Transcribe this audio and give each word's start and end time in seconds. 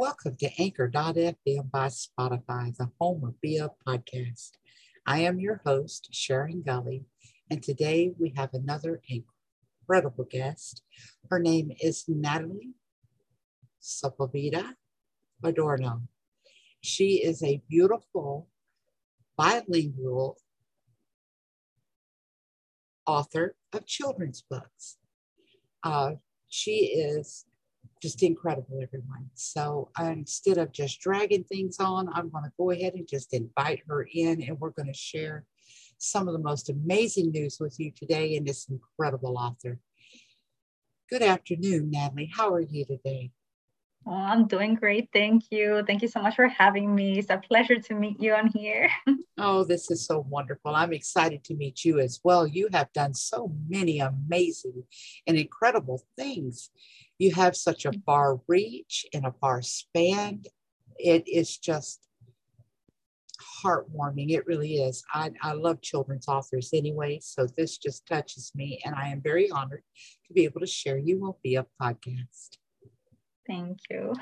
Welcome 0.00 0.36
to 0.36 0.48
Anchor.fm 0.58 1.70
by 1.70 1.88
Spotify, 1.88 2.74
the 2.74 2.88
home 2.98 3.22
of 3.22 3.38
Be 3.42 3.60
Up 3.60 3.76
podcast. 3.86 4.52
I 5.04 5.18
am 5.18 5.38
your 5.38 5.60
host, 5.66 6.08
Sharon 6.10 6.62
Gully, 6.62 7.04
and 7.50 7.62
today 7.62 8.10
we 8.18 8.32
have 8.34 8.54
another 8.54 9.02
incredible 9.06 10.24
guest. 10.24 10.80
Her 11.28 11.38
name 11.38 11.72
is 11.82 12.06
Natalie 12.08 12.72
Sepulveda 13.78 14.72
Adorno. 15.44 16.04
She 16.80 17.22
is 17.22 17.42
a 17.42 17.62
beautiful 17.68 18.48
bilingual 19.36 20.38
author 23.04 23.54
of 23.74 23.84
children's 23.84 24.42
books. 24.48 24.96
Uh, 25.84 26.12
she 26.48 26.86
is 26.86 27.44
just 28.00 28.22
incredible, 28.22 28.80
everyone. 28.82 29.30
So 29.34 29.90
uh, 30.00 30.04
instead 30.04 30.58
of 30.58 30.72
just 30.72 31.00
dragging 31.00 31.44
things 31.44 31.78
on, 31.78 32.08
I'm 32.12 32.30
going 32.30 32.44
to 32.44 32.52
go 32.56 32.70
ahead 32.70 32.94
and 32.94 33.06
just 33.06 33.34
invite 33.34 33.82
her 33.88 34.08
in, 34.12 34.42
and 34.42 34.58
we're 34.58 34.70
going 34.70 34.88
to 34.88 34.94
share 34.94 35.44
some 35.98 36.26
of 36.26 36.32
the 36.32 36.40
most 36.40 36.70
amazing 36.70 37.30
news 37.30 37.58
with 37.60 37.78
you 37.78 37.90
today 37.90 38.36
and 38.36 38.46
this 38.46 38.68
incredible 38.68 39.36
author. 39.36 39.78
Good 41.10 41.22
afternoon, 41.22 41.90
Natalie. 41.90 42.30
How 42.34 42.54
are 42.54 42.60
you 42.60 42.84
today? 42.86 43.32
Oh, 44.06 44.12
I'm 44.12 44.46
doing 44.46 44.76
great. 44.76 45.10
Thank 45.12 45.44
you. 45.50 45.84
Thank 45.86 46.00
you 46.00 46.08
so 46.08 46.22
much 46.22 46.36
for 46.36 46.48
having 46.48 46.94
me. 46.94 47.18
It's 47.18 47.28
a 47.28 47.36
pleasure 47.36 47.78
to 47.78 47.94
meet 47.94 48.20
you 48.20 48.32
on 48.32 48.46
here. 48.48 48.90
oh, 49.38 49.64
this 49.64 49.90
is 49.90 50.06
so 50.06 50.24
wonderful. 50.26 50.74
I'm 50.74 50.94
excited 50.94 51.44
to 51.44 51.54
meet 51.54 51.84
you 51.84 52.00
as 52.00 52.18
well. 52.24 52.46
You 52.46 52.68
have 52.72 52.90
done 52.94 53.12
so 53.12 53.52
many 53.68 53.98
amazing 53.98 54.84
and 55.26 55.36
incredible 55.36 56.02
things. 56.16 56.70
You 57.20 57.34
have 57.34 57.54
such 57.54 57.84
a 57.84 57.90
mm-hmm. 57.90 58.00
far 58.06 58.40
reach 58.48 59.04
and 59.12 59.26
a 59.26 59.34
far 59.42 59.60
span. 59.60 60.42
It 60.98 61.28
is 61.28 61.58
just 61.58 62.00
heartwarming. 63.62 64.30
It 64.30 64.46
really 64.46 64.76
is. 64.76 65.04
I, 65.12 65.30
I 65.42 65.52
love 65.52 65.82
children's 65.82 66.28
authors 66.28 66.70
anyway, 66.72 67.20
so 67.22 67.46
this 67.58 67.76
just 67.76 68.06
touches 68.06 68.52
me, 68.54 68.80
and 68.86 68.94
I 68.94 69.08
am 69.08 69.20
very 69.20 69.50
honored 69.50 69.82
to 70.28 70.32
be 70.32 70.44
able 70.44 70.60
to 70.60 70.66
share 70.66 70.96
you 70.96 71.22
on 71.26 71.34
Be 71.42 71.58
Up 71.58 71.68
podcast. 71.80 72.56
Thank 73.46 73.80
you. 73.90 74.14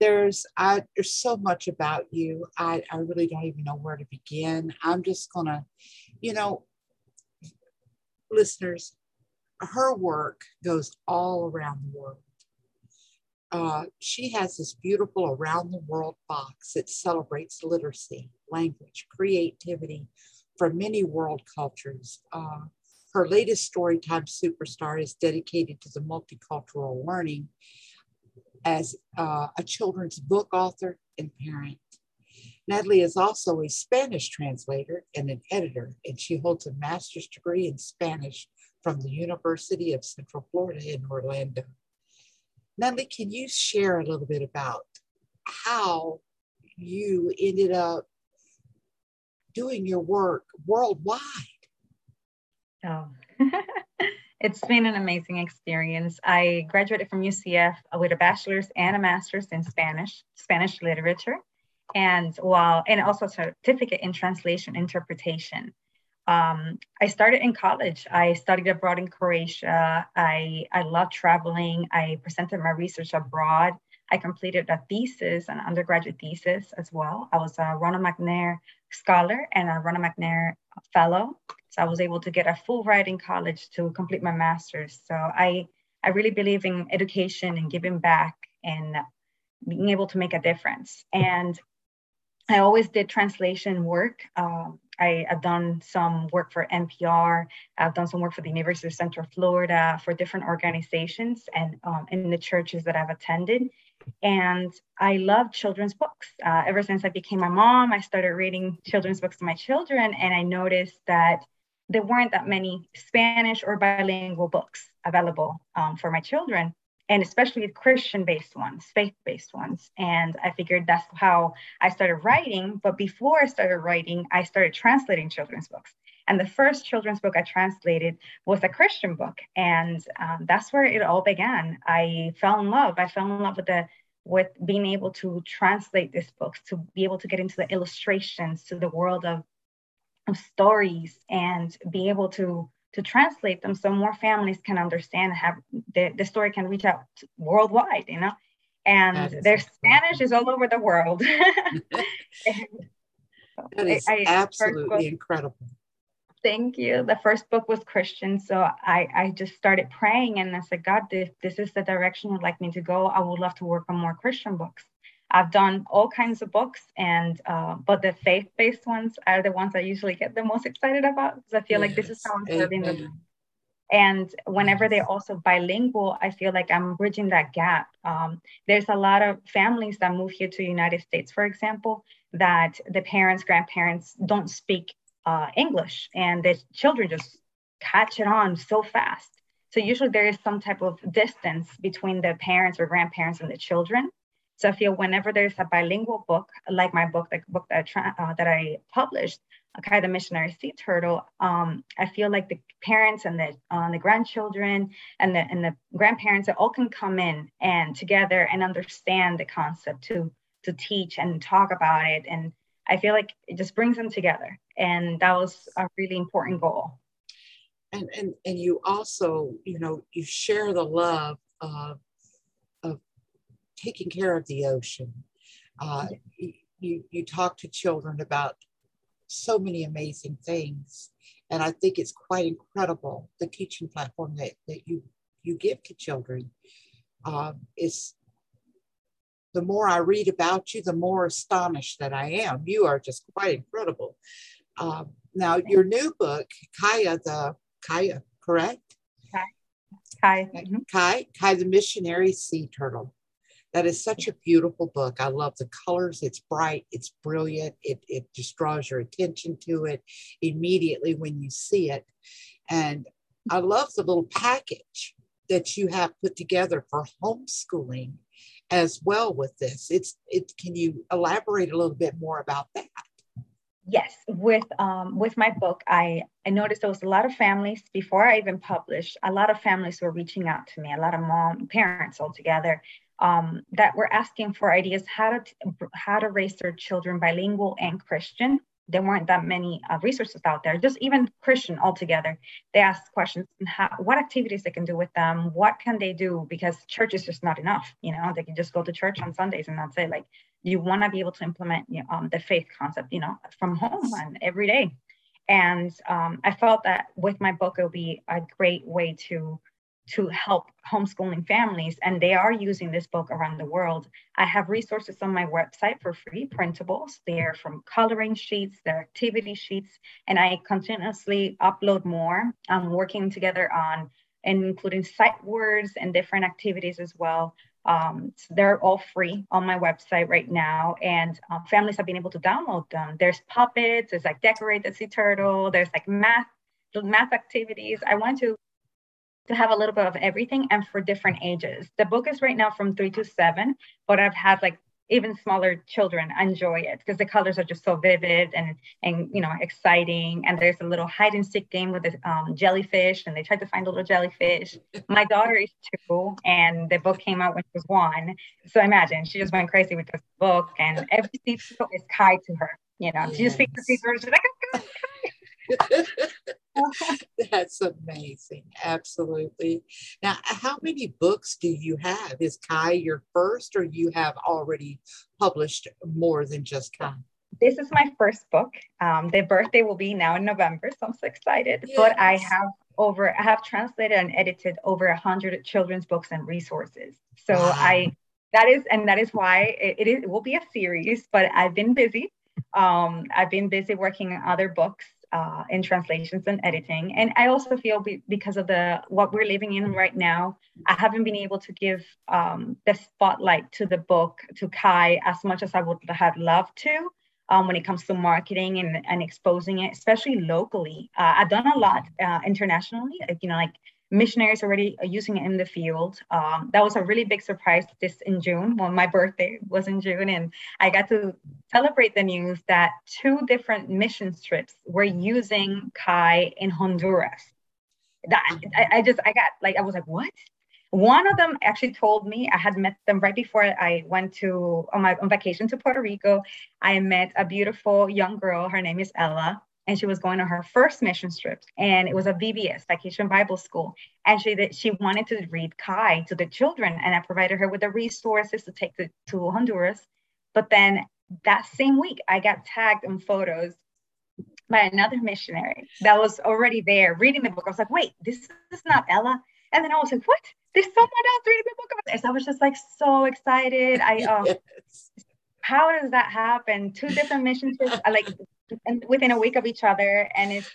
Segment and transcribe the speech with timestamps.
[0.00, 2.46] there's I there's so much about you.
[2.58, 4.72] I, I really don't even know where to begin.
[4.82, 5.66] I'm just gonna,
[6.22, 6.64] you know,
[8.30, 8.96] listeners,
[9.62, 12.18] her work goes all around the world.
[13.50, 20.06] Uh, she has this beautiful around the world box that celebrates literacy, language, creativity
[20.56, 22.20] from many world cultures.
[22.32, 22.60] Uh,
[23.12, 27.48] her latest Storytime Superstar is dedicated to the multicultural learning
[28.64, 31.78] as uh, a children's book author and parent.
[32.66, 37.66] Natalie is also a Spanish translator and an editor, and she holds a master's degree
[37.66, 38.48] in Spanish
[38.82, 41.62] from the University of Central Florida in Orlando.
[42.76, 44.86] Natalie, can you share a little bit about
[45.44, 46.20] how
[46.76, 48.06] you ended up
[49.54, 51.20] doing your work worldwide?
[52.84, 53.06] Oh,
[54.40, 56.18] it's been an amazing experience.
[56.24, 61.36] I graduated from UCF with a bachelor's and a master's in Spanish, Spanish literature,
[61.94, 65.72] and while and also a certificate in translation interpretation.
[66.26, 68.06] Um, I started in college.
[68.10, 70.06] I studied abroad in Croatia.
[70.16, 71.88] I I love traveling.
[71.92, 73.74] I presented my research abroad.
[74.10, 77.28] I completed a thesis, an undergraduate thesis as well.
[77.32, 78.58] I was a Ronald McNair
[78.90, 80.52] scholar and a Ronald McNair
[80.92, 81.38] fellow.
[81.70, 85.00] So I was able to get a full ride in college to complete my master's.
[85.06, 85.66] So I,
[86.04, 88.96] I really believe in education and giving back and
[89.66, 91.04] being able to make a difference.
[91.14, 91.58] And
[92.48, 94.22] I always did translation work.
[94.36, 97.46] Um, I have done some work for NPR.
[97.78, 102.06] I've done some work for the University of Central Florida for different organizations and um,
[102.10, 103.68] in the churches that I've attended.
[104.22, 106.28] And I love children's books.
[106.44, 110.12] Uh, ever since I became a mom, I started reading children's books to my children,
[110.14, 111.44] and I noticed that
[111.88, 116.74] there weren't that many Spanish or bilingual books available um, for my children,
[117.08, 119.90] and especially Christian based ones, faith based ones.
[119.98, 122.80] And I figured that's how I started writing.
[122.82, 125.92] But before I started writing, I started translating children's books.
[126.28, 129.38] And the first children's book I translated was a Christian book.
[129.56, 131.78] And um, that's where it all began.
[131.86, 132.94] I fell in love.
[132.98, 133.86] I fell in love with the
[134.24, 138.62] with being able to translate these books, to be able to get into the illustrations,
[138.64, 139.42] to the world of,
[140.28, 145.54] of stories, and be able to to translate them so more families can understand have
[145.94, 147.02] the, the story can reach out
[147.38, 148.32] worldwide, you know.
[148.84, 151.20] And their Spanish is all over the world.
[153.76, 155.56] that is I, absolutely incredible
[156.42, 157.04] thank you.
[157.04, 158.38] The first book was Christian.
[158.38, 162.32] So I, I just started praying and I said, God, this, this is the direction
[162.32, 163.06] you'd like me to go.
[163.06, 164.84] I would love to work on more Christian books.
[165.32, 169.72] I've done all kinds of books, and uh, but the faith-based ones are the ones
[169.74, 171.88] I usually get the most excited about because I feel yes.
[171.88, 173.20] like this is how I'm serving them.
[173.90, 177.88] And whenever they're also bilingual, I feel like I'm bridging that gap.
[178.04, 182.04] Um, there's a lot of families that move here to the United States, for example,
[182.32, 184.94] that the parents, grandparents don't speak
[185.26, 187.38] uh, English, and the children just
[187.80, 189.30] catch it on so fast.
[189.72, 193.56] So usually there is some type of distance between the parents or grandparents and the
[193.56, 194.10] children.
[194.62, 198.32] So I feel whenever there's a bilingual book, like my book, the book that, uh,
[198.38, 199.40] that I published,
[199.82, 203.98] Kai the Missionary Sea Turtle, um, I feel like the parents and the uh, the
[203.98, 209.46] grandchildren and the and the grandparents all can come in and together and understand the
[209.46, 210.30] concept to
[210.62, 212.52] to teach and talk about it and
[212.88, 214.58] I feel like it just brings them together.
[214.76, 216.98] And that was a really important goal.
[217.92, 221.98] And, and, and you also, you know, you share the love of
[223.82, 225.12] taking care of the ocean.
[225.80, 226.06] Uh,
[226.78, 228.56] you, you talk to children about
[229.26, 231.10] so many amazing things.
[231.50, 235.02] And I think it's quite incredible the teaching platform that, that you,
[235.42, 236.50] you give to children.
[237.24, 238.14] Um, is
[239.54, 242.62] the more I read about you, the more astonished that I am.
[242.66, 244.16] You are just quite incredible.
[244.78, 246.46] Um, now, your new book,
[246.80, 247.54] Kaya the
[247.86, 248.96] Kaya, correct?
[249.32, 250.48] Kai.
[250.52, 250.64] Kai.
[250.90, 253.14] Kai, Kai the missionary sea turtle.
[253.72, 255.16] That is such a beautiful book.
[255.20, 256.22] I love the colors.
[256.22, 257.74] It's bright, it's brilliant.
[257.82, 260.02] It, it just draws your attention to it
[260.42, 262.04] immediately when you see it.
[262.70, 263.06] And
[263.50, 265.14] I love the little package
[265.48, 268.12] that you have put together for homeschooling
[268.70, 269.90] as well with this.
[269.90, 272.86] It's it can you elaborate a little bit more about that?
[273.86, 277.82] Yes, with um, with my book, I I noticed there was a lot of families
[277.92, 279.16] before I even published.
[279.24, 280.94] A lot of families were reaching out to me.
[280.94, 282.80] A lot of mom parents altogether
[283.22, 285.44] um, that were asking for ideas how to
[285.94, 288.58] how to raise their children bilingual and Christian.
[288.88, 292.36] There weren't that many uh, resources out there, just even Christian altogether.
[292.74, 296.12] They asked questions and how, what activities they can do with them, what can they
[296.12, 297.94] do because church is just not enough.
[298.02, 300.10] You know, they can just go to church on Sundays and that's it.
[300.10, 300.26] Like
[300.64, 303.38] you want to be able to implement you know, um, the faith concept, you know,
[303.58, 304.92] from home and every day.
[305.48, 309.60] And um, I felt that with my book, it would be a great way to
[310.10, 314.08] to help homeschooling families, and they are using this book around the world.
[314.36, 317.20] I have resources on my website for free printables.
[317.26, 322.52] They're from coloring sheets, they're activity sheets, and I continuously upload more.
[322.68, 324.10] I'm working together on
[324.44, 327.54] including sight words and different activities as well.
[327.84, 332.16] Um, so they're all free on my website right now, and um, families have been
[332.16, 333.16] able to download them.
[333.18, 336.46] There's puppets, there's like decorate the sea turtle, there's like math
[337.02, 338.00] math activities.
[338.06, 338.54] I want to
[339.48, 341.88] to have a little bit of everything and for different ages.
[341.98, 343.74] The book is right now from three to seven,
[344.06, 344.78] but I've had like
[345.10, 349.42] even smaller children enjoy it because the colors are just so vivid and and you
[349.42, 350.44] know exciting.
[350.46, 353.60] And there's a little hide and seek game with the um, jellyfish and they tried
[353.60, 354.78] to find a little jellyfish.
[355.08, 355.70] My daughter is
[356.08, 358.36] two and the book came out when she was one.
[358.66, 362.54] So imagine she just went crazy with this book and every season is tied to
[362.54, 363.26] her you know?
[363.26, 363.36] Yes.
[363.36, 364.40] she just sees the season she's like
[367.50, 368.64] That's amazing.
[368.82, 369.82] Absolutely.
[370.22, 372.36] Now, how many books do you have?
[372.40, 375.00] Is Kai your first, or you have already
[375.38, 377.14] published more than just Kai?
[377.60, 378.72] This is my first book.
[379.00, 381.84] Um, the birthday will be now in November, so I'm so excited.
[381.86, 381.96] Yes.
[381.96, 386.46] But I have over, I have translated and edited over a hundred children's books and
[386.46, 387.16] resources.
[387.46, 387.72] So wow.
[387.74, 388.16] I,
[388.52, 391.28] that is, and that is why it, it, is, it will be a series.
[391.30, 392.32] But I've been busy.
[392.74, 397.14] Um, I've been busy working on other books uh, in translations and editing.
[397.16, 400.94] And I also feel be, because of the what we're living in right now, I
[400.94, 405.62] haven't been able to give um, the spotlight to the book to Kai as much
[405.62, 407.10] as I would have loved to.
[407.48, 411.66] Um, when it comes to marketing and, and exposing it, especially locally, uh, I've done
[411.66, 413.18] a lot uh, internationally.
[413.42, 413.74] You know, like
[414.12, 416.20] missionaries already using it in the field.
[416.30, 420.00] Um, that was a really big surprise this in June when my birthday was in
[420.00, 420.28] June.
[420.28, 421.34] And I got to
[421.72, 427.42] celebrate the news that two different mission trips were using Kai in Honduras.
[428.28, 428.42] That
[428.76, 430.30] I, I just, I got like, I was like, what?
[430.90, 434.86] One of them actually told me I had met them right before I went to
[434.92, 436.42] on my on vacation to Puerto Rico.
[436.82, 438.68] I met a beautiful young girl.
[438.68, 442.14] Her name is Ella and she was going on her first mission trip and it
[442.14, 443.94] was a VBS vacation Bible school.
[444.24, 447.68] And she that she wanted to read Kai to the children and I provided her
[447.68, 450.00] with the resources to take to, to Honduras.
[450.54, 451.04] But then
[451.44, 453.72] that same week I got tagged in photos
[454.68, 457.64] by another missionary that was already there reading the book.
[457.66, 459.42] I was like wait this is not Ella?
[459.72, 460.40] And then I was like what?
[460.74, 464.00] There's someone else reading the book about this I was just like so excited.
[464.00, 465.10] I um yes.
[465.60, 466.92] how does that happen?
[466.92, 468.28] Two different mission trips like
[468.86, 470.70] and within a week of each other and it's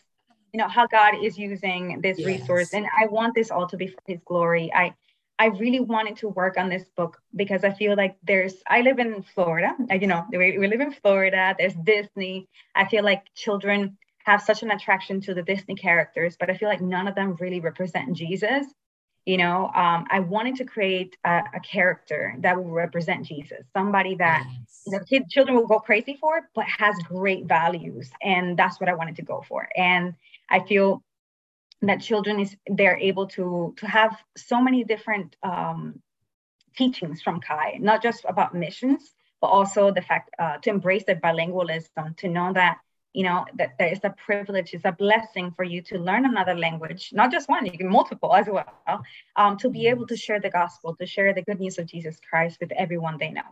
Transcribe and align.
you 0.54 0.60
know 0.60 0.68
how 0.68 0.88
god 0.88 1.14
is 1.24 1.38
using 1.38 2.00
this 2.02 2.18
yes. 2.18 2.28
resource. 2.28 2.74
And 2.74 2.86
i 3.00 3.06
want 3.08 3.36
this 3.36 3.52
all 3.52 3.68
to 3.68 3.78
be 3.78 3.88
for 3.88 4.02
his 4.06 4.20
glory. 4.26 4.72
I 4.74 4.94
i 5.40 5.48
really 5.48 5.80
wanted 5.80 6.16
to 6.18 6.30
work 6.30 6.58
on 6.58 6.70
this 6.70 6.86
book 6.96 7.22
because 7.36 7.64
i 7.64 7.72
feel 7.72 7.96
like 7.96 8.16
there's 8.24 8.56
i 8.68 8.82
live 8.82 9.00
in 9.00 9.24
florida. 9.36 9.76
You 9.90 10.08
know 10.08 10.26
we, 10.32 10.58
we 10.58 10.68
live 10.68 10.82
in 10.82 10.92
florida. 10.92 11.56
There's 11.58 11.76
disney. 11.76 12.48
I 12.76 12.88
feel 12.88 13.04
like 13.04 13.24
children 13.36 13.98
have 14.26 14.42
such 14.42 14.62
an 14.64 14.72
attraction 14.72 15.22
to 15.22 15.34
the 15.34 15.44
disney 15.44 15.76
characters 15.76 16.36
but 16.40 16.50
i 16.50 16.58
feel 16.58 16.70
like 16.70 16.82
none 16.82 17.08
of 17.08 17.16
them 17.16 17.36
really 17.40 17.60
represent 17.60 18.16
jesus. 18.16 18.66
You 19.26 19.38
know 19.38 19.70
um, 19.76 20.06
i 20.10 20.20
wanted 20.22 20.56
to 20.58 20.66
create 20.66 21.18
a, 21.26 21.44
a, 21.54 21.60
character 21.60 22.36
that 22.40 22.56
will 22.56 22.72
represent 22.72 23.26
jesus 23.26 23.66
somebody 23.74 24.16
that 24.16 24.46
yes. 24.48 24.77
The 24.92 25.26
children 25.30 25.58
will 25.58 25.68
go 25.68 25.80
crazy 25.80 26.18
for 26.20 26.38
it, 26.38 26.46
but 26.56 26.66
has 26.66 26.96
great 27.08 27.46
values 27.46 28.10
and 28.22 28.58
that's 28.58 28.80
what 28.80 28.90
i 28.90 28.94
wanted 28.94 29.16
to 29.18 29.22
go 29.22 29.44
for. 29.48 29.68
And 29.76 30.14
i 30.50 30.60
feel 30.60 31.04
that 31.82 32.02
children 32.02 32.40
is 32.40 32.56
they're 32.68 32.98
able 32.98 33.28
to 33.28 33.74
to 33.78 33.88
have 33.88 34.18
so 34.36 34.62
many 34.62 34.84
different 34.84 35.36
um, 35.44 36.02
teachings 36.76 37.22
from 37.22 37.40
kai 37.40 37.78
not 37.80 38.02
just 38.02 38.26
about 38.28 38.56
missions 38.56 39.14
but 39.42 39.48
also 39.48 39.92
the 39.92 40.02
fact 40.02 40.30
uh, 40.40 40.58
to 40.58 40.70
embrace 40.70 41.04
the 41.06 41.16
bilingualism 41.16 42.16
to 42.18 42.28
know 42.28 42.52
that 42.54 42.78
you 43.14 43.24
know 43.24 43.46
that 43.56 43.78
there 43.78 43.92
is 43.92 44.00
a 44.04 44.10
privilege 44.26 44.74
it's 44.74 44.86
a 44.86 44.92
blessing 44.92 45.52
for 45.52 45.64
you 45.64 45.82
to 45.82 45.98
learn 45.98 46.26
another 46.26 46.56
language 46.56 47.10
not 47.14 47.32
just 47.32 47.48
one 47.50 47.66
you 47.66 47.78
can 47.78 47.90
multiple 47.90 48.34
as 48.34 48.48
well 48.48 49.04
um, 49.36 49.58
to 49.58 49.70
be 49.70 49.88
able 49.88 50.06
to 50.08 50.18
share 50.18 50.40
the 50.40 50.50
gospel 50.50 50.96
to 50.96 51.06
share 51.06 51.34
the 51.34 51.44
good 51.44 51.60
news 51.60 51.78
of 51.78 51.86
jesus 51.86 52.20
christ 52.28 52.58
with 52.60 52.72
everyone 52.72 53.18
they 53.18 53.32
know 53.32 53.50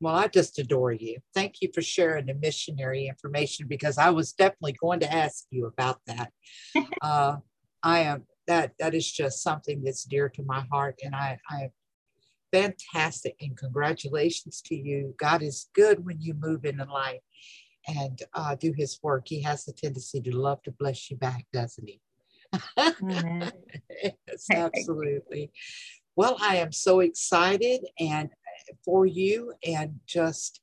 well 0.00 0.14
i 0.14 0.26
just 0.26 0.58
adore 0.58 0.92
you. 0.92 1.18
Thank 1.34 1.56
you 1.60 1.70
for 1.74 1.82
sharing 1.82 2.26
the 2.26 2.34
missionary 2.34 3.06
information 3.06 3.66
because 3.68 3.98
i 3.98 4.10
was 4.10 4.32
definitely 4.32 4.76
going 4.80 5.00
to 5.00 5.12
ask 5.12 5.44
you 5.50 5.66
about 5.66 6.00
that. 6.06 6.32
Uh, 7.02 7.36
i 7.82 8.00
am 8.00 8.24
that 8.46 8.72
that 8.78 8.94
is 8.94 9.10
just 9.10 9.42
something 9.42 9.82
that's 9.84 10.04
dear 10.04 10.28
to 10.28 10.42
my 10.42 10.64
heart 10.70 10.98
and 11.04 11.14
i 11.14 11.38
i 11.50 11.70
fantastic 12.52 13.36
and 13.40 13.56
congratulations 13.56 14.62
to 14.62 14.74
you. 14.74 15.14
God 15.18 15.42
is 15.42 15.68
good 15.74 16.04
when 16.04 16.20
you 16.20 16.34
move 16.34 16.64
in 16.64 16.78
the 16.78 16.84
light 16.84 17.20
and 17.88 18.22
uh, 18.34 18.54
do 18.54 18.72
his 18.76 18.98
work, 19.02 19.28
he 19.28 19.42
has 19.42 19.66
a 19.68 19.72
tendency 19.72 20.20
to 20.20 20.36
love 20.36 20.62
to 20.62 20.72
bless 20.72 21.10
you 21.10 21.16
back, 21.16 21.46
doesn't 21.52 21.88
he? 21.88 22.00
yes, 24.26 24.46
absolutely. 24.52 25.52
Well, 26.16 26.36
I 26.40 26.56
am 26.56 26.72
so 26.72 27.00
excited 27.00 27.86
and 28.00 28.30
for 28.84 29.06
you 29.06 29.52
and 29.66 29.98
just 30.06 30.60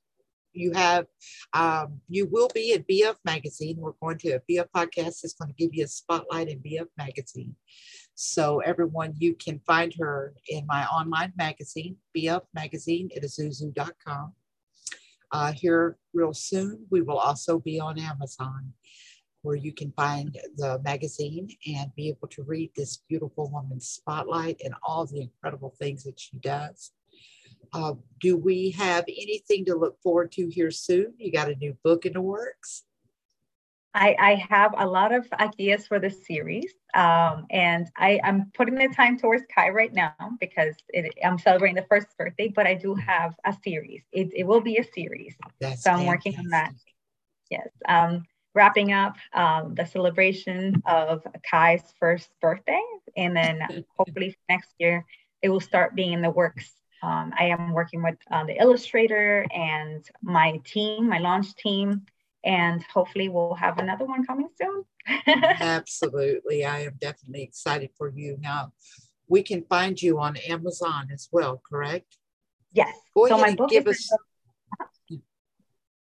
you 0.54 0.72
have 0.72 1.08
um, 1.54 2.00
you 2.08 2.28
will 2.28 2.50
be 2.54 2.74
at 2.74 2.88
BF 2.88 3.16
Magazine. 3.26 3.78
We're 3.80 3.94
going 4.02 4.18
to 4.20 4.34
a 4.34 4.40
BF 4.42 4.68
Podcast 4.76 5.26
is 5.26 5.36
going 5.40 5.50
to 5.50 5.56
give 5.56 5.74
you 5.74 5.84
a 5.84 5.88
spotlight 5.88 6.48
in 6.48 6.60
BF 6.60 6.88
Magazine. 6.98 7.56
So 8.16 8.60
everyone, 8.60 9.14
you 9.18 9.34
can 9.34 9.60
find 9.66 9.94
her 10.00 10.36
in 10.48 10.68
my 10.68 10.86
online 10.86 11.34
magazine, 11.36 11.98
BF 12.16 12.44
Magazine 12.54 13.10
at 13.16 13.24
isuzu.com 13.24 14.34
uh, 15.32 15.52
here 15.54 15.98
real 16.14 16.34
soon. 16.34 16.86
We 16.92 17.02
will 17.02 17.18
also 17.18 17.60
be 17.60 17.80
on 17.80 18.00
Amazon 18.00 18.74
where 19.42 19.56
you 19.56 19.74
can 19.74 19.92
find 19.92 20.38
the 20.56 20.80
magazine 20.86 21.50
and 21.68 21.94
be 21.96 22.08
able 22.08 22.30
to 22.30 22.44
read 22.44 22.72
this 22.76 23.04
beautiful 23.10 23.50
woman's 23.52 23.88
spotlight 23.88 24.62
and 24.64 24.74
all 24.84 25.06
the 25.06 25.22
incredible 25.22 25.76
things 25.78 26.04
that 26.04 26.18
she 26.18 26.38
does. 26.38 26.92
Uh, 27.74 27.94
do 28.22 28.38
we 28.38 28.72
have 28.72 29.04
anything 29.08 29.66
to 29.66 29.76
look 29.76 30.00
forward 30.02 30.32
to 30.34 30.48
here 30.48 30.72
soon? 30.72 31.14
You 31.18 31.32
got 31.32 31.50
a 31.50 31.56
new 31.56 31.76
book 31.84 32.06
in 32.06 32.14
the 32.14 32.22
works? 32.22 32.84
I, 33.96 34.16
I 34.20 34.46
have 34.50 34.74
a 34.78 34.88
lot 34.88 35.14
of 35.14 35.28
ideas 35.34 35.86
for 35.86 36.00
the 36.00 36.10
series, 36.10 36.74
um, 36.96 37.46
and 37.52 37.88
I, 37.96 38.20
am 38.24 38.52
putting 38.56 38.76
the 38.76 38.88
time 38.88 39.20
towards 39.20 39.44
Kai 39.54 39.70
right 39.70 39.94
now 39.94 40.14
because 40.40 40.74
it, 40.90 41.14
I'm 41.24 41.38
celebrating 41.38 41.76
the 41.76 41.86
first 41.88 42.08
birthday. 42.18 42.48
But 42.48 42.66
I 42.66 42.74
do 42.74 42.96
have 42.96 43.36
a 43.46 43.56
series. 43.64 44.02
It, 44.12 44.32
it 44.36 44.48
will 44.48 44.62
be 44.62 44.78
a 44.78 44.84
series, 44.84 45.36
That's 45.60 45.84
so 45.84 45.92
I'm 45.92 46.06
fantastic. 46.06 46.34
working 46.34 46.40
on 46.40 46.50
that. 46.50 46.74
Yes, 47.52 47.70
um, 47.88 48.24
wrapping 48.56 48.94
up 48.94 49.16
um, 49.34 49.76
the 49.76 49.86
celebration 49.86 50.82
of 50.86 51.22
Kai's 51.50 51.84
first 52.00 52.30
birthday, 52.42 52.82
and 53.16 53.36
then 53.36 53.62
hopefully 53.98 54.36
next 54.50 54.74
year 54.80 55.06
it 55.44 55.50
will 55.50 55.60
start 55.60 55.94
being 55.94 56.14
in 56.14 56.24
the 56.24 56.32
works. 56.32 56.72
Um, 57.04 57.34
I 57.38 57.46
am 57.46 57.74
working 57.74 58.02
with 58.02 58.16
uh, 58.32 58.46
the 58.46 58.56
illustrator 58.60 59.46
and 59.54 60.04
my 60.22 60.62
team, 60.64 61.10
my 61.10 61.20
launch 61.20 61.54
team 61.56 62.06
and 62.44 62.84
hopefully 62.84 63.30
we'll 63.30 63.56
have 63.56 63.78
another 63.78 64.06
one 64.06 64.26
coming 64.26 64.50
soon. 64.60 64.84
Absolutely. 65.60 66.66
I 66.66 66.82
am 66.82 66.94
definitely 67.00 67.44
excited 67.44 67.92
for 67.98 68.10
you. 68.10 68.38
Now, 68.40 68.74
we 69.28 69.44
can 69.44 69.64
find 69.64 70.02
you 70.02 70.20
on 70.20 70.36
Amazon 70.38 71.08
as 71.12 71.30
well, 71.32 71.62
correct? 71.70 72.18
Yes. 72.74 72.96
Go 73.16 73.28
so 73.28 73.38
my 73.38 73.56
book 73.56 73.70
give 73.70 73.88
is 73.88 74.12
us 74.12 74.18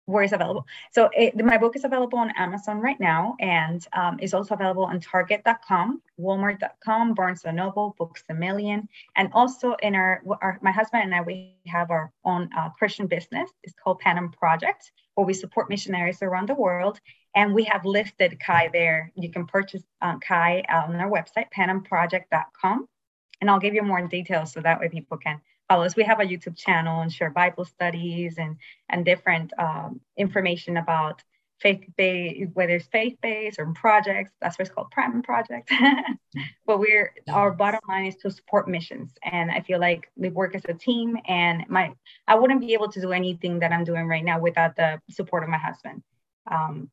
where 0.10 0.24
is 0.24 0.34
available. 0.34 0.66
So 0.92 1.10
it, 1.13 1.36
my 1.38 1.58
book 1.58 1.75
is 1.75 1.84
available 1.84 2.18
on 2.18 2.32
Amazon 2.36 2.80
right 2.80 3.00
now 3.00 3.36
and 3.39 3.86
um, 3.94 4.20
is 4.20 4.34
also 4.34 4.56
available 4.56 4.86
on 4.86 5.00
Target.com, 5.00 6.01
Walmart.com, 6.20 7.13
Barnes 7.13 7.44
& 7.46 7.54
Noble, 7.54 7.96
Books 7.98 8.24
A 8.30 8.34
Million, 8.34 8.89
and 9.16 9.30
also 9.34 9.75
in 9.84 9.96
our, 9.96 10.22
our 10.42 10.60
my 10.62 10.72
husband 10.72 11.04
and 11.04 11.13
I, 11.13 11.22
we 11.22 11.56
have 11.68 11.92
our 11.92 12.12
own 12.25 12.50
uh, 12.58 12.70
Christian 12.70 13.06
business. 13.08 13.50
It's 13.63 13.75
called 13.82 14.00
Panem 14.00 14.32
Project, 14.32 14.92
where 15.13 15.28
we 15.28 15.34
support 15.34 15.70
missionaries 15.70 16.24
around 16.24 16.50
the 16.50 16.56
world. 16.56 17.00
And 17.36 17.54
we 17.54 17.66
have 17.66 17.86
listed 17.86 18.39
Kai 18.39 18.70
there. 18.74 19.12
You 19.16 19.30
can 19.30 19.46
purchase 19.46 19.84
um, 20.01 20.20
Kai 20.20 20.63
on 20.68 20.96
our 20.96 21.10
website, 21.10 21.51
panemproject.com. 21.56 22.88
And 23.42 23.50
I'll 23.50 23.60
give 23.60 23.75
you 23.75 23.84
more 23.84 24.01
details 24.08 24.51
so 24.54 24.62
that 24.62 24.80
way 24.80 24.89
people 24.89 25.18
can 25.18 25.39
follow 25.70 25.86
us. 25.86 25.96
We 25.96 26.04
have 26.04 26.20
a 26.20 26.26
YouTube 26.26 26.58
channel 26.58 27.02
and 27.02 27.14
share 27.14 27.30
Bible 27.30 27.64
studies 27.64 28.36
and 28.38 28.58
and 28.90 29.06
different 29.06 29.54
um, 29.58 30.02
information 30.18 30.78
about 30.78 31.24
faith 31.60 31.84
based, 31.98 32.52
whether 32.54 32.76
it's 32.76 32.88
faith 32.88 33.18
based 33.22 33.60
or 33.60 33.72
projects. 33.74 34.32
That's 34.42 34.58
what's 34.58 34.72
called 34.72 34.92
Prime 34.92 35.22
Project. 35.22 35.72
but 36.66 36.80
we're 36.80 37.14
our 37.30 37.52
bottom 37.52 37.82
line 37.88 38.08
is 38.08 38.16
to 38.18 38.32
support 38.32 38.68
missions, 38.68 39.12
and 39.24 39.52
I 39.52 39.62
feel 39.62 39.80
like 39.80 40.10
we 40.16 40.30
work 40.30 40.56
as 40.56 40.64
a 40.68 40.74
team. 40.74 41.18
And 41.28 41.66
my 41.70 41.94
I 42.28 42.36
wouldn't 42.36 42.62
be 42.62 42.74
able 42.74 42.92
to 42.92 43.02
do 43.02 43.12
anything 43.12 43.60
that 43.60 43.72
I'm 43.72 43.84
doing 43.84 44.08
right 44.08 44.26
now 44.26 44.40
without 44.40 44.76
the 44.76 45.00
support 45.10 45.44
of 45.44 45.50
my 45.50 45.58
husband. 45.58 46.02
Um, 46.50 46.90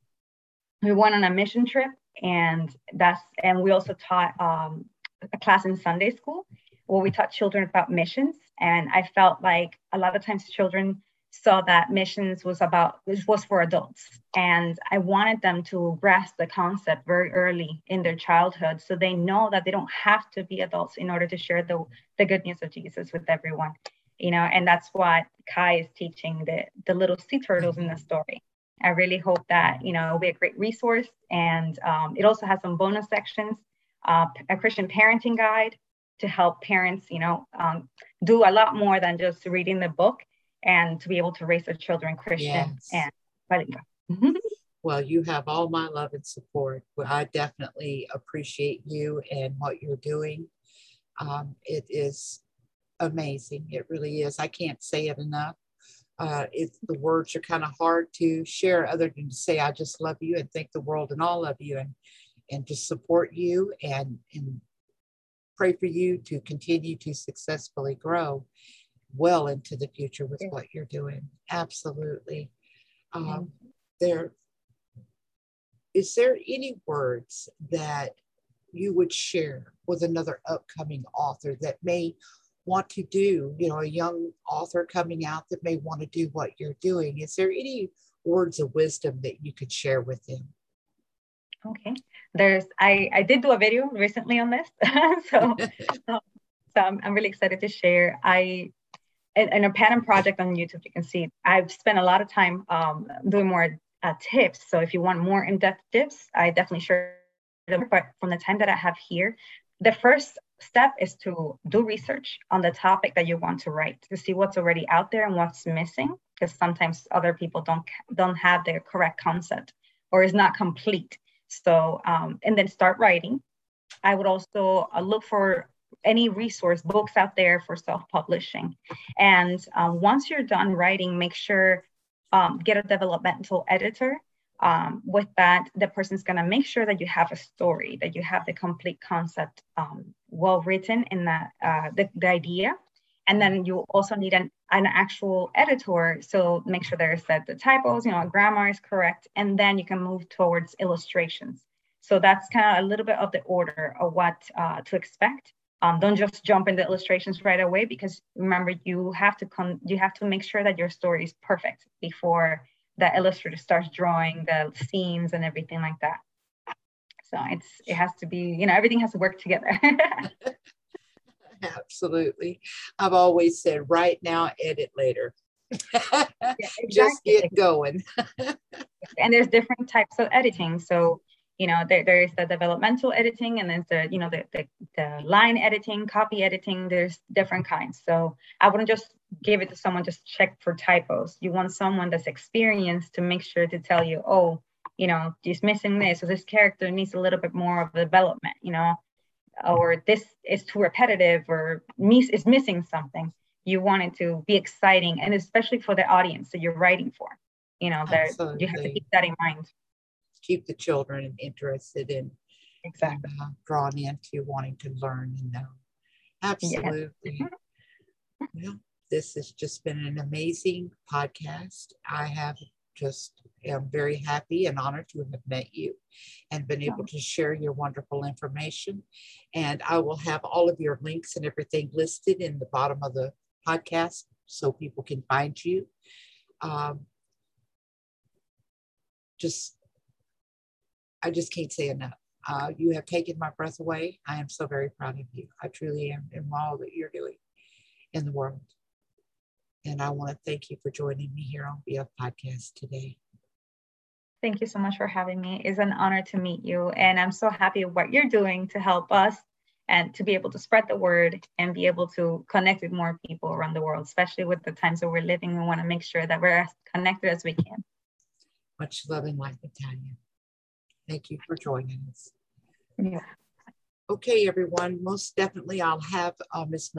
we 0.83 0.93
went 0.93 1.15
on 1.15 1.25
a 1.25 1.31
mission 1.31 1.65
trip, 1.65 1.91
and 2.23 2.75
that's 2.93 3.21
and 3.43 3.63
we 3.63 3.71
also 3.71 3.95
taught 3.95 4.35
um, 4.39 4.85
a 5.33 5.39
class 5.39 5.65
in 5.65 5.77
Sunday 5.77 6.11
school 6.11 6.47
where 6.87 7.03
we 7.03 7.11
taught 7.11 7.33
children 7.33 7.65
about 7.65 7.91
missions 7.91 8.37
and 8.61 8.89
I 8.93 9.09
felt 9.15 9.43
like 9.43 9.79
a 9.93 9.99
lot 9.99 10.17
of 10.17 10.25
times 10.25 10.49
children 10.49 11.03
saw 11.31 11.61
that 11.63 11.91
missions 11.91 12.45
was 12.45 12.61
about 12.63 13.01
was 13.07 13.45
for 13.45 13.61
adults. 13.61 14.09
And 14.35 14.79
i 14.91 14.99
wanted 14.99 15.41
them 15.43 15.63
to 15.65 15.99
grasp 16.01 16.35
the 16.39 16.47
concept 16.47 17.07
very 17.07 17.33
early 17.33 17.83
in 17.89 18.03
their 18.03 18.17
childhood 18.17 18.81
so 18.81 18.97
they 18.97 19.15
know 19.15 19.49
that 19.53 19.65
they 19.65 19.71
don't 19.71 19.91
have 19.91 20.31
to 20.33 20.45
be 20.45 20.61
adults 20.61 20.97
in 20.97 21.11
order 21.11 21.27
to 21.27 21.37
share 21.37 21.63
the, 21.63 21.85
the 22.19 22.25
good 22.25 22.45
news 22.45 22.59
of 22.63 22.71
jesus 22.71 23.13
with 23.13 23.25
everyone 23.29 23.73
you 24.19 24.31
know? 24.31 24.49
And 24.53 24.67
that's 24.67 24.89
what 24.93 25.25
kai 25.53 25.81
is 25.81 25.87
teaching 25.95 26.45
the 26.47 26.65
the 26.87 26.95
little 26.95 27.17
sea 27.17 27.41
turtles 27.41 27.79
in 27.79 27.87
the 27.87 27.97
story. 27.97 28.43
I 28.83 28.91
really 28.91 29.19
hope 29.19 29.47
that 29.49 29.85
you 29.85 29.93
know 29.93 30.07
it'll 30.07 30.19
be 30.19 30.29
a 30.29 30.33
great 30.33 30.59
resource. 30.59 31.09
And 31.31 31.79
um, 31.85 32.17
it 32.17 32.25
also 32.25 32.47
has 32.47 32.61
some 32.63 32.77
bonus 32.77 33.09
sections 33.09 33.57
uh, 34.07 34.27
a 34.49 34.57
christian 34.57 34.89
parenting 34.89 35.37
guide 35.37 35.77
to 36.21 36.29
help 36.29 36.63
parents, 36.63 37.07
you 37.11 37.19
know, 37.19 37.47
um, 37.59 37.89
do 38.25 38.45
a 38.45 38.51
lot 38.51 38.75
more 38.75 39.01
than 39.01 39.19
just 39.19 39.45
reading 39.47 39.81
the 39.81 39.89
book 39.89 40.21
and 40.65 41.01
to 41.01 41.09
be 41.09 41.19
able 41.19 41.33
to 41.33 41.47
raise 41.47 41.65
their 41.65 41.75
children 41.75 42.17
Christian 42.17 42.49
yes. 42.75 42.89
and 42.93 43.11
bilingual. 43.49 43.83
well, 44.83 45.01
you 45.01 45.23
have 45.23 45.45
all 45.47 45.69
my 45.69 45.89
love 45.89 46.13
and 46.13 46.27
support. 46.27 46.83
Well, 46.97 47.07
I 47.09 47.25
definitely 47.25 48.09
appreciate 48.15 48.83
you 48.87 49.21
and 49.31 49.55
what 49.59 49.83
you're 49.83 49.97
doing. 49.97 50.49
Um, 51.21 51.57
it 51.65 51.85
is 51.89 52.41
amazing. 53.01 53.67
It 53.71 53.87
really 53.89 54.23
is. 54.23 54.39
I 54.39 54.49
can't 54.49 54.83
say 54.83 55.09
it 55.09 55.19
enough. 55.19 55.57
Uh, 56.19 56.47
it's 56.53 56.79
the 56.83 56.99
words 56.99 57.37
are 57.37 57.41
kind 57.41 57.63
of 57.63 57.71
hard 57.79 58.07
to 58.15 58.45
share 58.45 58.87
other 58.87 59.13
than 59.15 59.29
to 59.29 59.35
say 59.35 59.59
I 59.59 59.71
just 59.71 60.01
love 60.01 60.17
you 60.21 60.37
and 60.37 60.51
thank 60.51 60.73
the 60.73 60.81
world 60.81 61.13
and 61.13 61.21
all 61.21 61.45
of 61.45 61.57
you 61.59 61.79
and 61.79 61.95
and 62.51 62.67
to 62.69 62.77
support 62.77 63.35
you 63.35 63.75
and 63.83 64.19
and 64.35 64.61
pray 65.57 65.73
for 65.73 65.87
you 65.87 66.19
to 66.19 66.41
continue 66.41 66.97
to 66.97 67.15
successfully 67.15 67.95
grow 67.95 68.45
well 69.17 69.47
into 69.49 69.77
the 69.77 69.89
future 69.89 70.27
with 70.27 70.43
what 70.51 70.67
you're 70.73 70.85
doing. 70.85 71.29
Absolutely. 71.51 72.51
Um, 73.13 73.51
there 74.01 74.33
is 75.95 76.15
there 76.15 76.37
any 76.47 76.77
words 76.87 77.49
that 77.71 78.17
you 78.71 78.93
would 78.93 79.13
share 79.13 79.73
with 79.87 80.03
another 80.03 80.41
upcoming 80.47 81.05
author 81.15 81.57
that 81.63 81.79
may 81.83 82.15
want 82.67 82.91
to 82.91 83.03
do, 83.05 83.55
you 83.59 83.69
know, 83.69 83.79
a 83.79 83.87
young 83.87 84.31
author 84.47 84.85
coming 84.85 85.25
out 85.25 85.45
that 85.51 85.65
may 85.65 85.79
want 85.79 86.01
to 86.01 86.07
do 86.07 86.29
what 86.33 86.51
you're 86.59 86.77
doing? 86.83 87.21
Is 87.21 87.35
there 87.37 87.51
any 87.51 87.91
words 88.25 88.61
of 88.61 88.75
wisdom 88.75 89.21
that 89.23 89.37
you 89.43 89.55
could 89.55 89.73
share 89.73 90.03
with 90.03 90.23
them? 90.27 90.49
Okay. 91.71 91.95
There's 92.35 92.65
I 92.79 93.11
I 93.13 93.23
did 93.23 93.43
do 93.43 93.53
a 93.53 93.59
video 93.59 93.87
recently 93.87 94.39
on 94.39 94.51
this, 94.51 94.69
so 95.31 95.39
um, 96.09 96.21
so 96.75 96.81
I'm, 96.81 97.01
I'm 97.03 97.15
really 97.15 97.29
excited 97.29 97.61
to 97.61 97.69
share. 97.69 98.19
I 98.23 98.73
in, 99.37 99.65
a 99.65 99.73
Panem 99.73 100.03
project 100.03 100.41
on 100.41 100.57
YouTube, 100.57 100.85
you 100.85 100.91
can 100.91 101.03
see 101.03 101.29
I've 101.45 101.71
spent 101.71 101.99
a 101.99 102.03
lot 102.03 102.21
of 102.23 102.29
time 102.29 102.65
um, 102.69 103.07
doing 103.29 103.47
more 103.47 103.79
uh, 104.03 104.15
tips. 104.21 104.61
So 104.69 104.81
if 104.81 104.95
you 104.95 105.03
want 105.03 105.21
more 105.21 105.45
in-depth 105.45 105.83
tips, 105.93 106.29
I 106.35 106.51
definitely 106.51 106.81
share 106.81 107.17
them. 107.69 107.89
But 107.91 108.05
from 108.21 108.31
the 108.31 108.39
time 108.39 108.59
that 108.59 108.69
I 108.69 108.77
have 108.77 108.97
here, 108.97 109.37
the 109.81 109.93
first 109.93 110.39
step 110.61 110.95
is 110.99 111.15
to 111.17 111.59
do 111.69 111.83
research 111.83 112.39
on 112.51 112.63
the 112.63 112.71
topic 112.71 113.15
that 113.15 113.27
you 113.27 113.37
want 113.37 113.61
to 113.61 113.71
write 113.71 114.01
to 114.09 114.17
see 114.17 114.33
what's 114.33 114.57
already 114.57 114.89
out 114.89 115.11
there 115.11 115.27
and 115.27 115.37
what's 115.37 115.67
missing 115.67 116.15
because 116.35 116.55
sometimes 116.55 117.07
other 117.11 117.35
people 117.35 117.61
don't 117.61 117.83
don't 118.15 118.37
have 118.37 118.65
the 118.65 118.81
correct 118.81 119.21
concept 119.21 119.75
or 120.11 120.23
is 120.23 120.33
not 120.33 120.57
complete 120.57 121.19
so, 121.49 122.01
um, 122.05 122.39
and 122.43 122.57
then 122.57 122.69
start 122.69 122.99
writing. 122.99 123.41
I 124.03 124.15
would 124.15 124.27
also 124.27 124.89
uh, 124.95 125.01
look 125.01 125.25
for 125.25 125.69
any 126.05 126.29
resource 126.29 126.83
books 126.83 127.13
out 127.17 127.37
there 127.37 127.61
for 127.61 127.77
self-publishing. 127.77 128.77
And 129.19 129.65
um, 129.75 130.01
once 130.01 130.31
you're 130.31 130.43
done 130.43 130.73
writing, 130.73 131.19
make 131.19 131.35
sure 131.35 131.85
um, 132.33 132.59
get 132.59 132.77
a 132.77 132.83
developmental 132.83 133.65
editor 133.69 134.17
um, 134.61 135.03
with 135.05 135.27
that, 135.37 135.69
the 135.75 135.89
person's 135.89 136.23
going 136.23 136.39
to 136.39 136.45
make 136.45 136.67
sure 136.67 136.87
that 136.87 137.01
you 137.01 137.07
have 137.07 137.31
a 137.33 137.37
story, 137.37 137.99
that 138.01 138.15
you 138.15 138.23
have 138.23 138.47
the 138.47 138.53
complete 138.53 139.01
concept 139.01 139.63
um, 139.77 140.15
well 140.31 140.63
written 140.63 141.05
in 141.11 141.27
that 141.27 141.51
uh, 141.63 141.91
the, 141.95 142.09
the 142.15 142.29
idea. 142.29 142.75
And 143.29 143.41
then 143.41 143.65
you 143.65 143.81
also 143.91 144.15
need 144.15 144.35
an, 144.35 144.51
an 144.71 144.87
actual 144.87 145.51
editor. 145.55 146.19
So 146.21 146.63
make 146.67 146.85
sure 146.85 146.97
there's 146.97 147.25
that 147.25 147.47
the 147.47 147.55
typos, 147.57 148.07
you 148.07 148.13
know, 148.13 148.29
grammar 148.31 148.69
is 148.69 148.81
correct. 148.81 149.29
And 149.37 149.59
then 149.59 149.79
you 149.79 149.85
can 149.85 150.01
move 150.01 150.29
towards 150.29 150.77
illustrations. 150.79 151.65
So 152.01 152.21
that's 152.21 152.49
kind 152.51 152.79
of 152.79 152.85
a 152.85 152.87
little 152.87 153.05
bit 153.05 153.19
of 153.19 153.33
the 153.33 153.41
order 153.43 153.97
of 154.01 154.15
what 154.15 154.49
uh, 154.57 154.81
to 154.83 154.97
expect. 154.97 155.53
Um, 155.83 155.99
don't 156.01 156.17
just 156.17 156.45
jump 156.45 156.69
into 156.69 156.85
illustrations 156.85 157.45
right 157.45 157.61
away 157.61 157.85
because 157.85 158.23
remember 158.37 158.73
you 158.85 159.13
have 159.13 159.37
to 159.39 159.47
con- 159.47 159.81
you 159.85 159.99
have 159.99 160.15
to 160.15 160.25
make 160.25 160.43
sure 160.43 160.63
that 160.63 160.79
your 160.79 160.89
story 160.89 161.25
is 161.25 161.35
perfect 161.43 161.87
before 162.01 162.63
the 162.97 163.15
illustrator 163.15 163.57
starts 163.57 163.91
drawing 163.91 164.47
the 164.47 164.73
scenes 164.87 165.33
and 165.33 165.45
everything 165.45 165.81
like 165.81 165.99
that. 166.01 166.19
So 167.25 167.39
it's 167.51 167.67
it 167.87 167.95
has 167.95 168.15
to 168.21 168.27
be 168.27 168.57
you 168.59 168.67
know 168.67 168.73
everything 168.73 169.01
has 169.01 169.13
to 169.13 169.19
work 169.19 169.41
together. 169.41 169.79
Absolutely, 171.63 172.61
I've 172.99 173.13
always 173.13 173.61
said 173.61 173.89
right 173.89 174.19
now, 174.23 174.51
edit 174.63 174.91
later. 174.97 175.35
yeah, 175.71 175.79
exactly. 176.43 176.89
Just 176.91 177.25
get 177.25 177.55
going. 177.55 178.05
and 178.39 179.33
there's 179.33 179.49
different 179.49 179.89
types 179.89 180.19
of 180.19 180.29
editing. 180.33 180.79
So 180.79 181.21
you 181.59 181.67
know 181.67 181.83
there, 181.89 182.05
there 182.05 182.23
is 182.23 182.31
the 182.37 182.47
developmental 182.47 183.13
editing 183.13 183.61
and 183.61 183.69
then 183.71 183.85
the 183.89 184.09
you 184.11 184.19
know 184.19 184.29
the, 184.31 184.45
the, 184.53 184.67
the 184.97 185.21
line 185.25 185.57
editing 185.57 186.07
copy 186.07 186.43
editing 186.43 186.89
there's 186.89 187.19
different 187.33 187.67
kinds 187.67 188.03
so 188.07 188.37
i 188.61 188.69
wouldn't 188.69 188.89
just 188.89 189.15
give 189.43 189.61
it 189.61 189.69
to 189.69 189.77
someone 189.77 190.05
just 190.05 190.25
check 190.27 190.57
for 190.61 190.75
typos 190.75 191.37
you 191.41 191.51
want 191.51 191.73
someone 191.73 192.11
that's 192.11 192.27
experienced 192.27 193.15
to 193.15 193.21
make 193.21 193.43
sure 193.43 193.67
to 193.67 193.79
tell 193.79 194.05
you 194.05 194.23
oh 194.27 194.61
you 194.97 195.07
know 195.07 195.35
he's 195.43 195.63
missing 195.63 195.99
this 195.99 196.23
or 196.23 196.27
this 196.27 196.45
character 196.45 196.91
needs 196.91 197.15
a 197.15 197.21
little 197.21 197.39
bit 197.39 197.55
more 197.55 197.83
of 197.83 197.93
development 197.93 198.57
you 198.63 198.73
know 198.73 198.95
or 199.65 200.03
this 200.07 200.25
is 200.45 200.65
too 200.65 200.81
repetitive 200.81 201.45
or 201.49 201.83
miss 201.99 202.29
is 202.31 202.47
missing 202.47 202.83
something 202.91 203.33
you 203.65 203.81
want 203.81 204.03
it 204.03 204.15
to 204.15 204.45
be 204.47 204.55
exciting 204.55 205.21
and 205.21 205.35
especially 205.35 205.81
for 205.81 205.95
the 205.95 206.07
audience 206.07 206.51
that 206.51 206.61
you're 206.61 206.77
writing 206.77 207.13
for 207.17 207.29
you 207.81 207.91
know 207.91 208.05
that 208.11 208.31
you 208.59 208.67
have 208.67 208.83
to 208.83 208.93
keep 208.93 209.07
that 209.13 209.25
in 209.25 209.35
mind 209.41 209.67
keep 210.43 210.67
the 210.67 210.75
children 210.75 211.35
interested 211.39 212.11
in 212.11 212.31
exactly 212.87 213.31
uh, 213.41 213.49
drawn 213.67 213.99
into 213.99 214.45
wanting 214.47 214.77
to 214.77 214.91
learn 215.01 215.35
and 215.39 215.53
know. 215.53 215.67
Absolutely. 216.43 217.13
Yes. 217.25 217.51
well, 218.55 218.79
this 219.11 219.35
has 219.35 219.53
just 219.53 219.85
been 219.85 219.99
an 220.07 220.19
amazing 220.19 220.91
podcast. 221.13 221.93
I 222.09 222.27
have 222.27 222.57
just 222.97 223.43
am 223.65 223.89
very 223.91 224.17
happy 224.17 224.67
and 224.67 224.79
honored 224.79 225.09
to 225.11 225.19
have 225.19 225.41
met 225.47 225.69
you 225.73 225.95
and 226.51 226.67
been 226.69 226.83
able 226.83 227.07
to 227.07 227.19
share 227.19 227.53
your 227.53 227.73
wonderful 227.73 228.25
information. 228.25 229.03
And 229.55 229.83
I 229.89 229.99
will 229.99 230.17
have 230.19 230.43
all 230.45 230.69
of 230.69 230.81
your 230.81 230.99
links 231.03 231.37
and 231.37 231.45
everything 231.45 231.91
listed 231.93 232.41
in 232.41 232.59
the 232.59 232.69
bottom 232.73 232.99
of 233.03 233.15
the 233.15 233.33
podcast 233.67 234.25
so 234.47 234.73
people 234.73 235.03
can 235.03 235.23
find 235.29 235.63
you. 235.65 235.87
Um, 236.63 237.01
just 239.39 239.77
I 241.23 241.31
just 241.31 241.53
can't 241.53 241.73
say 241.73 241.89
enough. 241.89 242.15
Uh, 242.49 242.71
you 242.77 242.93
have 242.93 243.05
taken 243.05 243.39
my 243.39 243.51
breath 243.57 243.81
away. 243.81 244.21
I 244.27 244.39
am 244.39 244.49
so 244.49 244.67
very 244.67 244.91
proud 244.91 245.19
of 245.19 245.27
you. 245.33 245.49
I 245.63 245.69
truly 245.69 246.13
am 246.13 246.29
in 246.33 246.49
all 246.55 246.79
that 246.79 246.93
you're 246.93 247.11
doing 247.13 247.37
in 248.13 248.25
the 248.25 248.33
world. 248.33 248.61
And 249.87 250.03
I 250.03 250.11
want 250.11 250.31
to 250.31 250.39
thank 250.45 250.69
you 250.69 250.77
for 250.83 250.91
joining 250.91 251.33
me 251.33 251.43
here 251.43 251.65
on 251.65 251.81
BF 251.89 252.09
Podcast 252.21 252.75
today. 252.75 253.17
Thank 254.43 254.61
you 254.61 254.67
so 254.67 254.81
much 254.81 254.97
for 254.97 255.07
having 255.07 255.41
me. 255.41 255.63
It's 255.65 255.79
an 255.79 255.93
honor 255.93 256.23
to 256.23 256.37
meet 256.37 256.65
you. 256.65 256.91
And 256.91 257.21
I'm 257.21 257.31
so 257.31 257.49
happy 257.49 257.85
what 257.85 258.13
you're 258.13 258.29
doing 258.29 258.67
to 258.69 258.81
help 258.81 259.13
us 259.13 259.37
and 259.89 260.13
to 260.15 260.25
be 260.25 260.35
able 260.35 260.51
to 260.51 260.59
spread 260.59 260.85
the 260.89 260.97
word 260.97 261.47
and 261.59 261.73
be 261.73 261.87
able 261.87 262.09
to 262.09 262.45
connect 262.49 262.83
with 262.83 262.91
more 262.91 263.21
people 263.27 263.53
around 263.53 263.75
the 263.75 263.81
world, 263.81 264.05
especially 264.05 264.45
with 264.45 264.61
the 264.65 264.73
times 264.73 265.01
that 265.01 265.09
we're 265.09 265.23
living. 265.23 265.57
We 265.57 265.65
want 265.65 265.81
to 265.81 265.87
make 265.87 266.03
sure 266.03 266.27
that 266.27 266.41
we're 266.41 266.49
as 266.49 266.69
connected 266.93 267.31
as 267.31 267.45
we 267.45 267.55
can. 267.55 267.85
Much 268.81 269.05
love 269.09 269.25
and 269.25 269.39
life, 269.39 269.57
Natalia. 269.63 270.17
Thank 271.09 271.31
you 271.31 271.39
for 271.47 271.55
joining 271.55 272.03
us. 272.11 272.31
Yeah. 272.99 273.21
Okay, 274.11 274.49
everyone. 274.49 275.03
Most 275.03 275.37
definitely, 275.37 275.81
I'll 275.81 276.01
have 276.01 276.35
uh, 276.53 276.65
Miss 276.69 276.93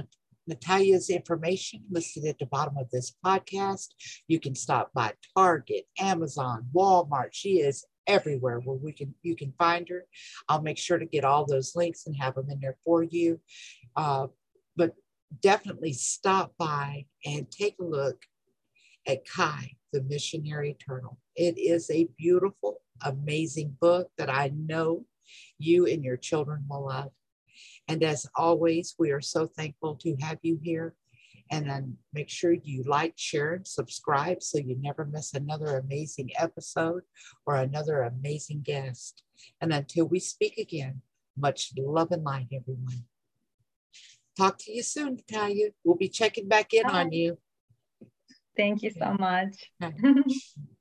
Natalia's 0.47 1.09
information 1.09 1.83
listed 1.89 2.25
at 2.25 2.39
the 2.39 2.45
bottom 2.45 2.77
of 2.77 2.89
this 2.91 3.15
podcast. 3.25 3.89
You 4.27 4.39
can 4.39 4.55
stop 4.55 4.91
by 4.93 5.13
Target, 5.35 5.85
Amazon, 5.99 6.67
Walmart. 6.73 7.29
She 7.31 7.59
is 7.59 7.85
everywhere 8.07 8.59
where 8.59 8.77
we 8.77 8.93
can 8.93 9.13
you 9.21 9.35
can 9.35 9.53
find 9.57 9.87
her. 9.89 10.05
I'll 10.47 10.61
make 10.61 10.77
sure 10.77 10.97
to 10.97 11.05
get 11.05 11.25
all 11.25 11.45
those 11.45 11.75
links 11.75 12.07
and 12.07 12.15
have 12.15 12.35
them 12.35 12.49
in 12.49 12.59
there 12.59 12.77
for 12.83 13.03
you. 13.03 13.39
Uh, 13.95 14.27
but 14.75 14.95
definitely 15.41 15.93
stop 15.93 16.53
by 16.57 17.05
and 17.25 17.51
take 17.51 17.75
a 17.79 17.83
look 17.83 18.23
at 19.07 19.27
Kai, 19.27 19.71
the 19.91 20.03
missionary 20.03 20.77
turtle. 20.85 21.19
It 21.35 21.57
is 21.57 21.89
a 21.89 22.07
beautiful 22.17 22.81
amazing 23.03 23.77
book 23.79 24.09
that 24.17 24.29
I 24.29 24.51
know 24.55 25.05
you 25.57 25.85
and 25.85 26.03
your 26.03 26.17
children 26.17 26.65
will 26.69 26.85
love. 26.85 27.11
And 27.87 28.03
as 28.03 28.25
always, 28.35 28.95
we 28.99 29.11
are 29.11 29.21
so 29.21 29.47
thankful 29.47 29.95
to 30.01 30.15
have 30.21 30.39
you 30.41 30.59
here. 30.61 30.95
And 31.49 31.69
then 31.69 31.97
make 32.13 32.29
sure 32.29 32.51
you 32.51 32.83
like, 32.83 33.13
share, 33.15 33.53
and 33.53 33.65
subscribe 33.65 34.43
so 34.43 34.57
you 34.57 34.75
never 34.79 35.05
miss 35.05 35.33
another 35.33 35.77
amazing 35.77 36.31
episode 36.37 37.03
or 37.45 37.55
another 37.55 38.01
amazing 38.01 38.61
guest. 38.65 39.23
And 39.61 39.71
until 39.71 40.05
we 40.05 40.19
speak 40.19 40.57
again, 40.57 41.01
much 41.37 41.71
love 41.77 42.11
and 42.11 42.23
light, 42.23 42.47
everyone. 42.53 43.05
Talk 44.37 44.57
to 44.59 44.73
you 44.73 44.83
soon, 44.83 45.15
Natalia. 45.15 45.69
We'll 45.83 45.95
be 45.95 46.09
checking 46.09 46.49
back 46.49 46.73
in 46.73 46.83
Bye. 46.83 47.01
on 47.01 47.11
you. 47.13 47.37
Thank 48.57 48.83
you 48.83 48.91
so 48.91 49.15
much. 49.17 49.71